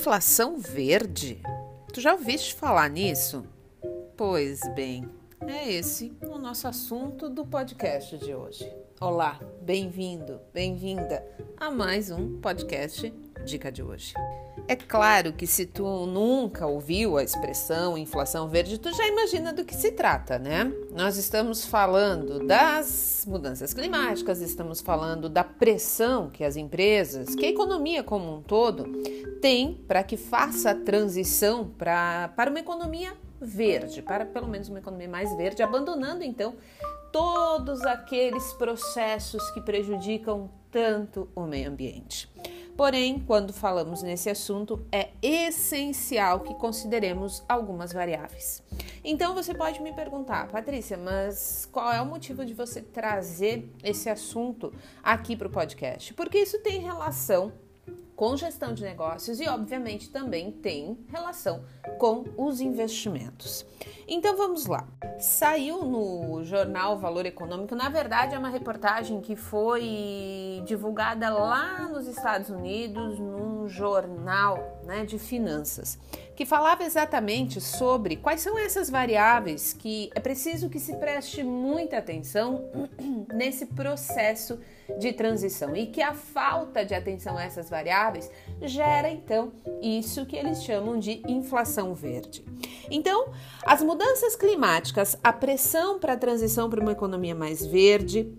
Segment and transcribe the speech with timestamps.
[0.00, 1.42] Inflação verde?
[1.92, 3.44] Tu já ouviste falar nisso?
[4.16, 5.06] Pois bem,
[5.46, 8.66] é esse o nosso assunto do podcast de hoje.
[8.98, 11.22] Olá, bem-vindo, bem-vinda
[11.54, 13.12] a mais um podcast
[13.44, 14.14] Dica de hoje.
[14.70, 19.64] É claro que se tu nunca ouviu a expressão inflação verde, tu já imagina do
[19.64, 20.72] que se trata, né?
[20.92, 27.48] Nós estamos falando das mudanças climáticas, estamos falando da pressão que as empresas, que a
[27.48, 28.84] economia como um todo
[29.40, 34.78] tem para que faça a transição pra, para uma economia verde, para pelo menos uma
[34.78, 36.54] economia mais verde, abandonando então
[37.10, 42.30] todos aqueles processos que prejudicam tanto o meio ambiente.
[42.80, 48.62] Porém, quando falamos nesse assunto, é essencial que consideremos algumas variáveis.
[49.04, 54.08] Então você pode me perguntar, Patrícia, mas qual é o motivo de você trazer esse
[54.08, 56.14] assunto aqui para o podcast?
[56.14, 57.52] Porque isso tem relação
[58.20, 61.64] com gestão de negócios e, obviamente, também tem relação
[61.98, 63.64] com os investimentos.
[64.06, 64.86] Então vamos lá.
[65.18, 72.06] Saiu no jornal Valor Econômico, na verdade é uma reportagem que foi divulgada lá nos
[72.06, 75.98] Estados Unidos num jornal né, de finanças,
[76.40, 81.98] que falava exatamente sobre quais são essas variáveis que é preciso que se preste muita
[81.98, 82.64] atenção
[83.30, 84.58] nesse processo
[84.98, 88.30] de transição e que a falta de atenção a essas variáveis
[88.62, 92.42] gera então isso que eles chamam de inflação verde.
[92.90, 98.34] Então, as mudanças climáticas, a pressão para a transição para uma economia mais verde,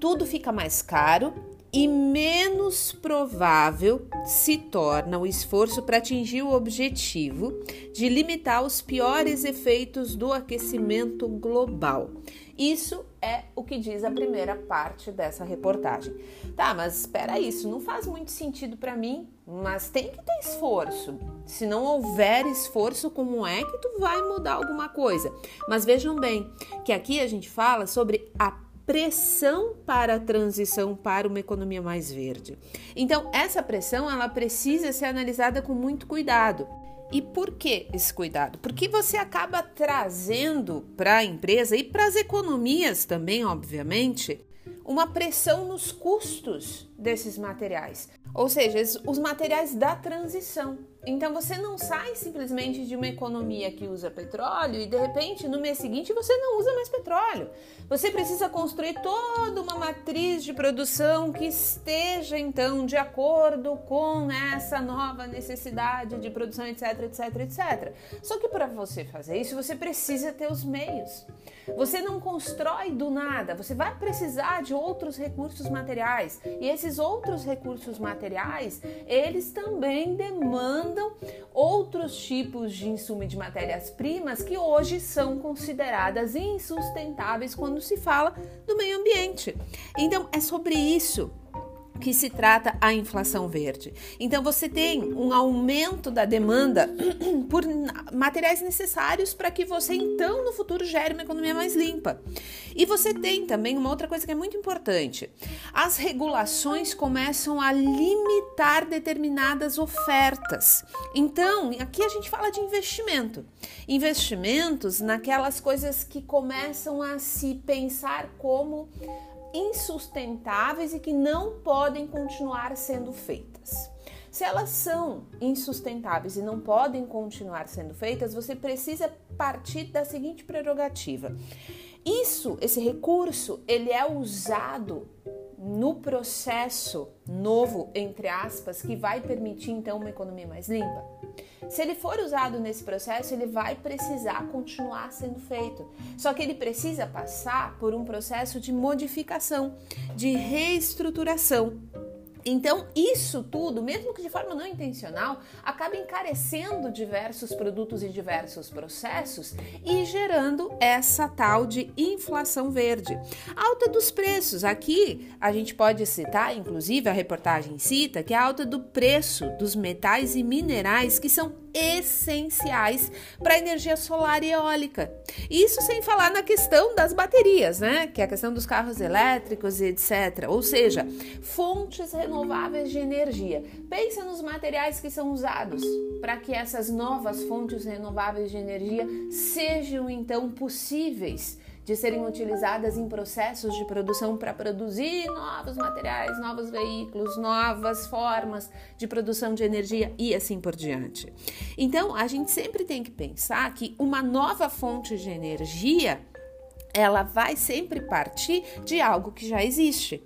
[0.00, 1.34] tudo fica mais caro
[1.72, 7.52] e menos provável se torna o esforço para atingir o objetivo
[7.92, 12.10] de limitar os piores efeitos do aquecimento global.
[12.58, 16.14] Isso é o que diz a primeira parte dessa reportagem.
[16.56, 21.18] Tá, mas espera isso, não faz muito sentido para mim, mas tem que ter esforço.
[21.44, 25.30] Se não houver esforço, como é que tu vai mudar alguma coisa?
[25.68, 26.50] Mas vejam bem
[26.82, 32.10] que aqui a gente fala sobre a pressão para a transição para uma economia mais
[32.10, 32.56] verde.
[32.94, 36.68] Então, essa pressão ela precisa ser analisada com muito cuidado.
[37.12, 38.58] E por que esse cuidado?
[38.58, 44.40] Porque você acaba trazendo para a empresa e para as economias também, obviamente,
[44.84, 50.78] uma pressão nos custos desses materiais, ou seja, os materiais da transição.
[51.06, 55.60] Então você não sai simplesmente de uma economia que usa petróleo e de repente no
[55.60, 57.48] mês seguinte você não usa mais petróleo.
[57.88, 64.80] Você precisa construir toda uma matriz de produção que esteja então de acordo com essa
[64.80, 67.94] nova necessidade de produção, etc, etc, etc.
[68.20, 71.24] Só que para você fazer isso você precisa ter os meios.
[71.76, 76.40] Você não constrói do nada, você vai precisar de outros recursos materiais.
[76.60, 80.95] E esses outros recursos materiais, eles também demandam
[81.52, 88.34] outros tipos de insumo de matérias-primas que hoje são consideradas insustentáveis quando se fala
[88.66, 89.56] do meio ambiente.
[89.98, 91.30] Então, é sobre isso
[91.96, 93.92] que se trata a inflação verde.
[94.18, 96.88] Então você tem um aumento da demanda
[97.48, 97.64] por
[98.12, 102.20] materiais necessários para que você então no futuro gere uma economia mais limpa.
[102.74, 105.30] E você tem também uma outra coisa que é muito importante.
[105.72, 110.84] As regulações começam a limitar determinadas ofertas.
[111.14, 113.44] Então, aqui a gente fala de investimento.
[113.88, 118.88] Investimentos naquelas coisas que começam a se pensar como
[119.52, 123.90] insustentáveis e que não podem continuar sendo feitas.
[124.30, 130.44] Se elas são insustentáveis e não podem continuar sendo feitas, você precisa partir da seguinte
[130.44, 131.34] prerrogativa.
[132.04, 135.08] Isso, esse recurso, ele é usado
[135.58, 141.04] no processo novo, entre aspas, que vai permitir então uma economia mais limpa?
[141.68, 145.86] Se ele for usado nesse processo, ele vai precisar continuar sendo feito.
[146.16, 149.76] Só que ele precisa passar por um processo de modificação,
[150.14, 151.74] de reestruturação.
[152.48, 158.70] Então, isso tudo, mesmo que de forma não intencional, acaba encarecendo diversos produtos e diversos
[158.70, 159.52] processos
[159.84, 163.18] e gerando essa tal de inflação verde.
[163.56, 164.62] Alta dos preços.
[164.62, 169.50] Aqui a gente pode citar, inclusive a reportagem cita, que é a alta do preço
[169.58, 175.12] dos metais e minerais que são essenciais para energia solar e eólica.
[175.50, 178.06] Isso sem falar na questão das baterias, né?
[178.06, 180.46] Que é a questão dos carros elétricos e etc.
[180.48, 181.06] Ou seja,
[181.42, 183.62] fontes renováveis de energia.
[183.90, 185.82] Pensa nos materiais que são usados
[186.20, 193.08] para que essas novas fontes renováveis de energia sejam então possíveis de serem utilizadas em
[193.08, 198.68] processos de produção para produzir novos materiais, novos veículos, novas formas
[198.98, 201.32] de produção de energia e assim por diante.
[201.78, 206.20] Então, a gente sempre tem que pensar que uma nova fonte de energia
[206.96, 210.22] ela vai sempre partir de algo que já existe.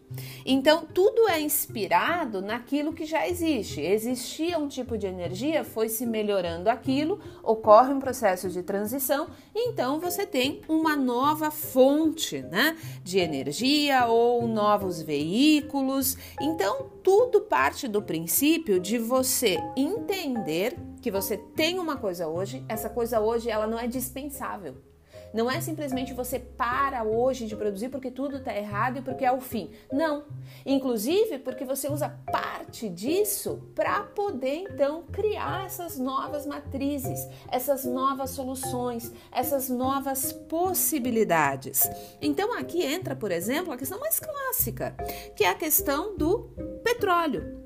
[0.46, 3.80] Então, tudo é inspirado naquilo que já existe.
[3.80, 9.98] Existia um tipo de energia, foi se melhorando aquilo, ocorre um processo de transição, então
[9.98, 16.16] você tem uma nova fonte né, de energia ou novos veículos.
[16.40, 22.88] Então, tudo parte do princípio de você entender que você tem uma coisa hoje, essa
[22.88, 24.89] coisa hoje ela não é dispensável.
[25.32, 29.32] Não é simplesmente você para hoje de produzir porque tudo está errado e porque é
[29.32, 29.70] o fim.
[29.92, 30.24] Não.
[30.66, 38.30] Inclusive porque você usa parte disso para poder então criar essas novas matrizes, essas novas
[38.30, 41.88] soluções, essas novas possibilidades.
[42.20, 44.96] Então aqui entra, por exemplo, a questão mais clássica,
[45.36, 46.50] que é a questão do
[46.82, 47.59] petróleo.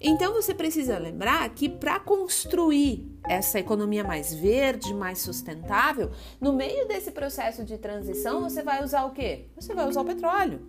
[0.00, 6.10] Então você precisa lembrar que para construir essa economia mais verde, mais sustentável,
[6.40, 9.48] no meio desse processo de transição, você vai usar o quê?
[9.54, 10.60] Você vai usar o petróleo.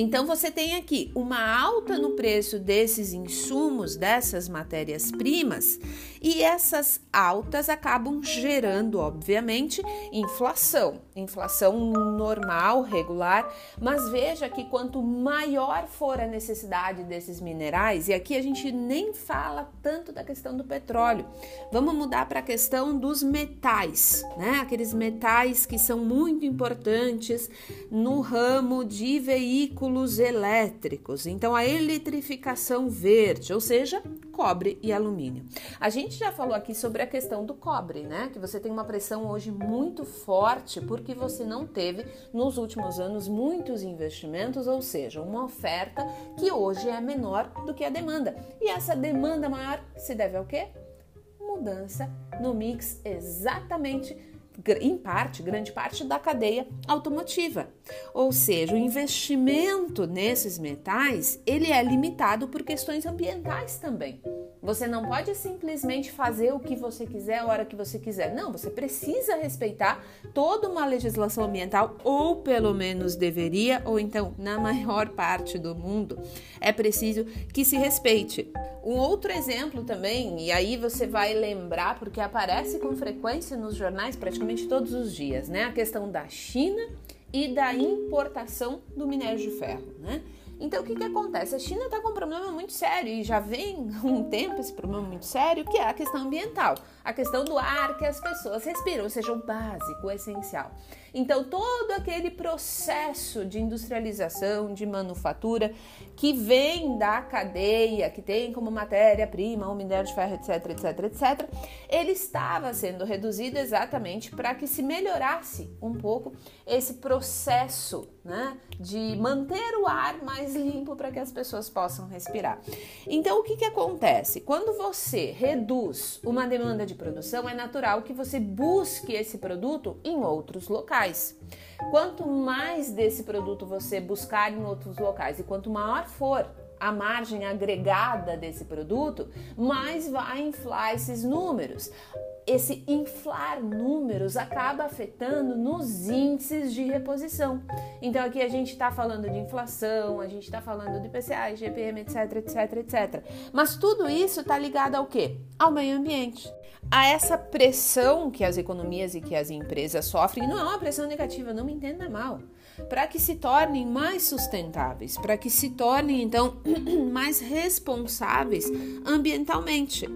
[0.00, 5.76] Então você tem aqui uma alta no preço desses insumos, dessas matérias-primas,
[6.22, 11.00] e essas altas acabam gerando, obviamente, inflação.
[11.16, 11.76] Inflação
[12.16, 18.42] normal, regular, mas veja que quanto maior for a necessidade desses minerais, e aqui a
[18.42, 21.26] gente nem fala tanto da questão do petróleo,
[21.72, 24.60] vamos mudar para a questão dos metais, né?
[24.62, 27.50] Aqueles metais que são muito importantes
[27.90, 29.87] no ramo de veículos
[30.18, 31.26] elétricos.
[31.26, 34.02] Então, a eletrificação verde, ou seja,
[34.32, 35.44] cobre e alumínio.
[35.80, 38.30] A gente já falou aqui sobre a questão do cobre, né?
[38.32, 43.26] Que você tem uma pressão hoje muito forte porque você não teve nos últimos anos
[43.28, 46.06] muitos investimentos, ou seja, uma oferta
[46.38, 48.36] que hoje é menor do que a demanda.
[48.60, 50.68] E essa demanda maior se deve ao quê?
[51.40, 52.08] Mudança
[52.40, 54.16] no mix exatamente
[54.80, 57.68] em parte, grande parte da cadeia automotiva.
[58.12, 64.20] Ou seja, o investimento nesses metais, ele é limitado por questões ambientais também.
[64.68, 68.34] Você não pode simplesmente fazer o que você quiser a hora que você quiser.
[68.34, 70.04] Não, você precisa respeitar
[70.34, 76.18] toda uma legislação ambiental, ou pelo menos deveria, ou então, na maior parte do mundo,
[76.60, 78.52] é preciso que se respeite.
[78.84, 84.16] Um outro exemplo também, e aí você vai lembrar, porque aparece com frequência nos jornais
[84.16, 85.64] praticamente todos os dias, né?
[85.64, 86.90] A questão da China
[87.32, 90.20] e da importação do minério de ferro, né?
[90.60, 91.54] Então, o que, que acontece?
[91.54, 95.06] A China está com um problema muito sério e já vem um tempo esse problema
[95.06, 96.74] muito sério, que é a questão ambiental,
[97.08, 100.70] a questão do ar que as pessoas respiram, ou seja, o básico, o essencial.
[101.14, 105.72] Então, todo aquele processo de industrialização, de manufatura,
[106.14, 111.48] que vem da cadeia, que tem como matéria-prima o minério de ferro, etc, etc, etc,
[111.88, 116.32] ele estava sendo reduzido exatamente para que se melhorasse um pouco
[116.66, 122.60] esse processo né, de manter o ar mais limpo para que as pessoas possam respirar.
[123.06, 124.42] Então, o que, que acontece?
[124.42, 130.16] Quando você reduz uma demanda de produção, é natural que você busque esse produto em
[130.16, 131.38] outros locais.
[131.90, 136.44] Quanto mais desse produto você buscar em outros locais e quanto maior for
[136.80, 141.90] a margem agregada desse produto, mais vai inflar esses números.
[142.46, 147.62] Esse inflar números acaba afetando nos índices de reposição.
[148.00, 152.00] Então aqui a gente está falando de inflação, a gente está falando de PCA, GPM,
[152.00, 153.24] etc, etc, etc.
[153.52, 155.36] Mas tudo isso está ligado ao quê?
[155.58, 156.50] Ao meio ambiente
[156.90, 161.06] a essa pressão que as economias e que as empresas sofrem, não é uma pressão
[161.06, 162.40] negativa, não me entenda mal,
[162.88, 166.56] para que se tornem mais sustentáveis, para que se tornem então
[167.12, 168.66] mais responsáveis
[169.04, 170.06] ambientalmente.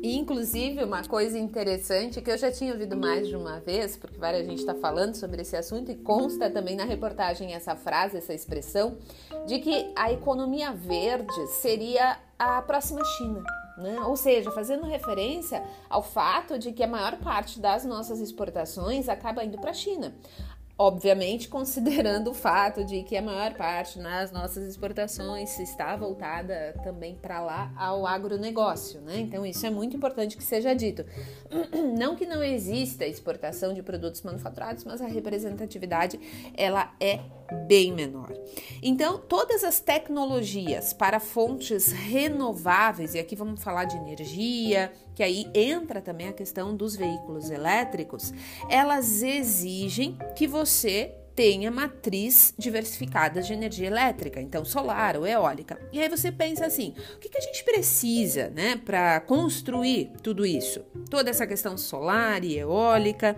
[0.00, 4.16] E, inclusive, uma coisa interessante que eu já tinha ouvido mais de uma vez, porque
[4.16, 8.32] várias gente está falando sobre esse assunto e consta também na reportagem essa frase, essa
[8.32, 8.96] expressão,
[9.46, 13.42] de que a economia verde seria a próxima China.
[13.76, 14.00] Né?
[14.00, 19.44] Ou seja, fazendo referência ao fato de que a maior parte das nossas exportações acaba
[19.44, 20.14] indo para a China.
[20.78, 27.16] Obviamente, considerando o fato de que a maior parte nas nossas exportações está voltada também
[27.16, 29.18] para lá ao agronegócio, né?
[29.18, 31.04] Então, isso é muito importante que seja dito.
[31.98, 36.20] Não que não exista exportação de produtos manufaturados, mas a representatividade
[36.56, 37.20] ela é
[37.66, 38.32] bem menor.
[38.82, 45.50] Então, todas as tecnologias para fontes renováveis, e aqui vamos falar de energia, que aí
[45.54, 48.32] entra também a questão dos veículos elétricos,
[48.68, 55.80] elas exigem que você você tenha matriz diversificada de energia elétrica, então solar ou eólica.
[55.92, 60.44] E aí você pensa assim: o que, que a gente precisa né, para construir tudo
[60.44, 60.80] isso?
[61.08, 63.36] Toda essa questão solar e eólica.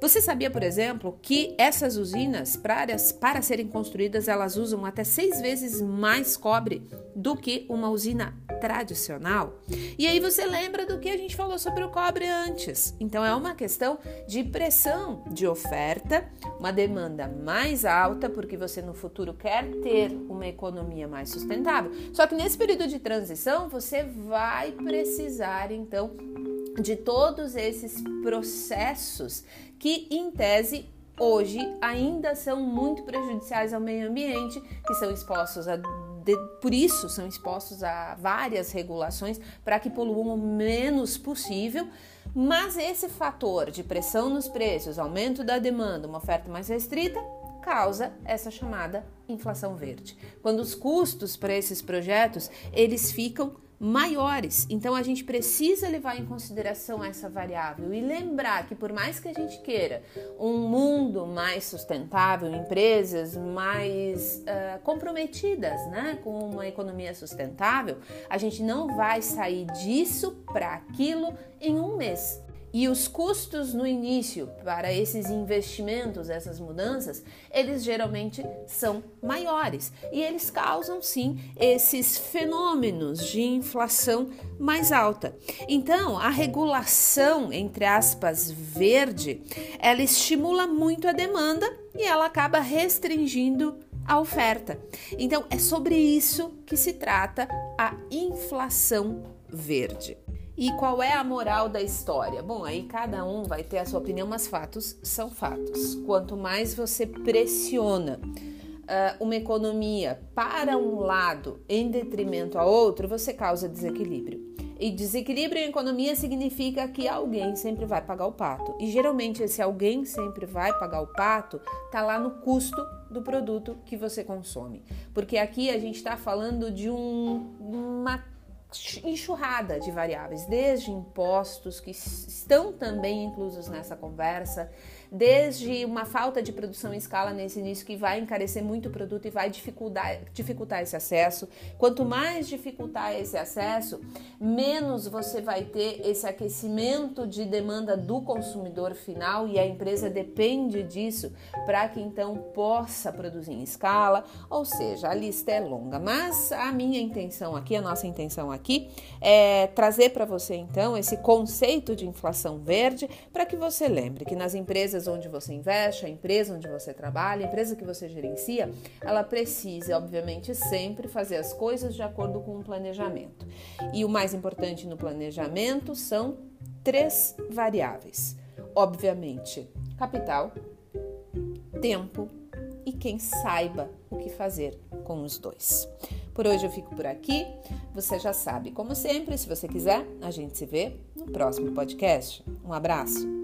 [0.00, 5.40] Você sabia, por exemplo, que essas usinas, para, para serem construídas, elas usam até seis
[5.40, 9.58] vezes mais cobre do que uma usina tradicional?
[9.98, 12.94] E aí você lembra do que a gente falou sobre o cobre antes.
[13.00, 16.24] Então é uma questão de pressão de oferta,
[16.60, 21.90] uma demanda mais alta, porque você no futuro quer ter uma economia mais sustentável.
[22.12, 26.12] Só que nesse período de transição você vai precisar então
[26.80, 29.44] de todos esses processos
[29.78, 30.86] que, em tese,
[31.18, 35.76] hoje ainda são muito prejudiciais ao meio ambiente, que são expostos a
[36.24, 41.88] de, por isso são expostos a várias regulações para que poluam o menos possível.
[42.34, 47.20] Mas esse fator de pressão nos preços, aumento da demanda, uma oferta mais restrita,
[47.60, 50.16] causa essa chamada inflação verde.
[50.42, 54.64] Quando os custos para esses projetos eles ficam maiores.
[54.70, 59.26] Então a gente precisa levar em consideração essa variável e lembrar que por mais que
[59.26, 60.04] a gente queira
[60.38, 67.98] um mundo mais sustentável, empresas mais uh, comprometidas, né, com uma economia sustentável,
[68.30, 72.40] a gente não vai sair disso para aquilo em um mês.
[72.72, 80.22] E os custos no início para esses investimentos, essas mudanças, eles geralmente são maiores e
[80.22, 85.36] eles causam sim esses fenômenos de inflação mais alta.
[85.68, 89.42] Então, a regulação, entre aspas, verde,
[89.78, 93.76] ela estimula muito a demanda e ela acaba restringindo
[94.06, 94.80] a oferta.
[95.18, 97.46] Então, é sobre isso que se trata
[97.78, 100.16] a inflação verde.
[100.62, 102.40] E qual é a moral da história?
[102.40, 105.96] Bom, aí cada um vai ter a sua opinião, mas fatos são fatos.
[106.06, 113.32] Quanto mais você pressiona uh, uma economia para um lado em detrimento a outro, você
[113.32, 114.54] causa desequilíbrio.
[114.78, 118.76] E desequilíbrio em economia significa que alguém sempre vai pagar o pato.
[118.78, 123.78] E geralmente esse alguém sempre vai pagar o pato tá lá no custo do produto
[123.84, 124.84] que você consome.
[125.12, 128.31] Porque aqui a gente está falando de um, uma
[129.04, 134.70] enxurrada de variáveis, desde impostos que estão também inclusos nessa conversa,
[135.12, 139.26] desde uma falta de produção em escala nesse início que vai encarecer muito o produto
[139.26, 141.46] e vai dificultar, dificultar esse acesso.
[141.76, 144.00] Quanto mais dificultar esse acesso,
[144.40, 150.82] menos você vai ter esse aquecimento de demanda do consumidor final e a empresa depende
[150.82, 151.30] disso
[151.66, 154.24] para que então possa produzir em escala.
[154.48, 158.88] Ou seja, a lista é longa, mas a minha intenção aqui, a nossa intenção aqui
[159.20, 164.34] é trazer para você então esse conceito de inflação verde para que você lembre que
[164.34, 168.08] nas empresas empresas onde você investe, a empresa onde você trabalha, a empresa que você
[168.08, 173.46] gerencia, ela precisa, obviamente, sempre fazer as coisas de acordo com um planejamento.
[173.92, 176.36] E o mais importante no planejamento são
[176.84, 178.36] três variáveis:
[178.74, 179.68] obviamente,
[179.98, 180.52] capital,
[181.80, 182.28] tempo
[182.84, 185.88] e quem saiba o que fazer com os dois.
[186.34, 187.46] Por hoje eu fico por aqui.
[187.94, 192.42] Você já sabe, como sempre, se você quiser, a gente se vê no próximo podcast.
[192.64, 193.41] Um abraço.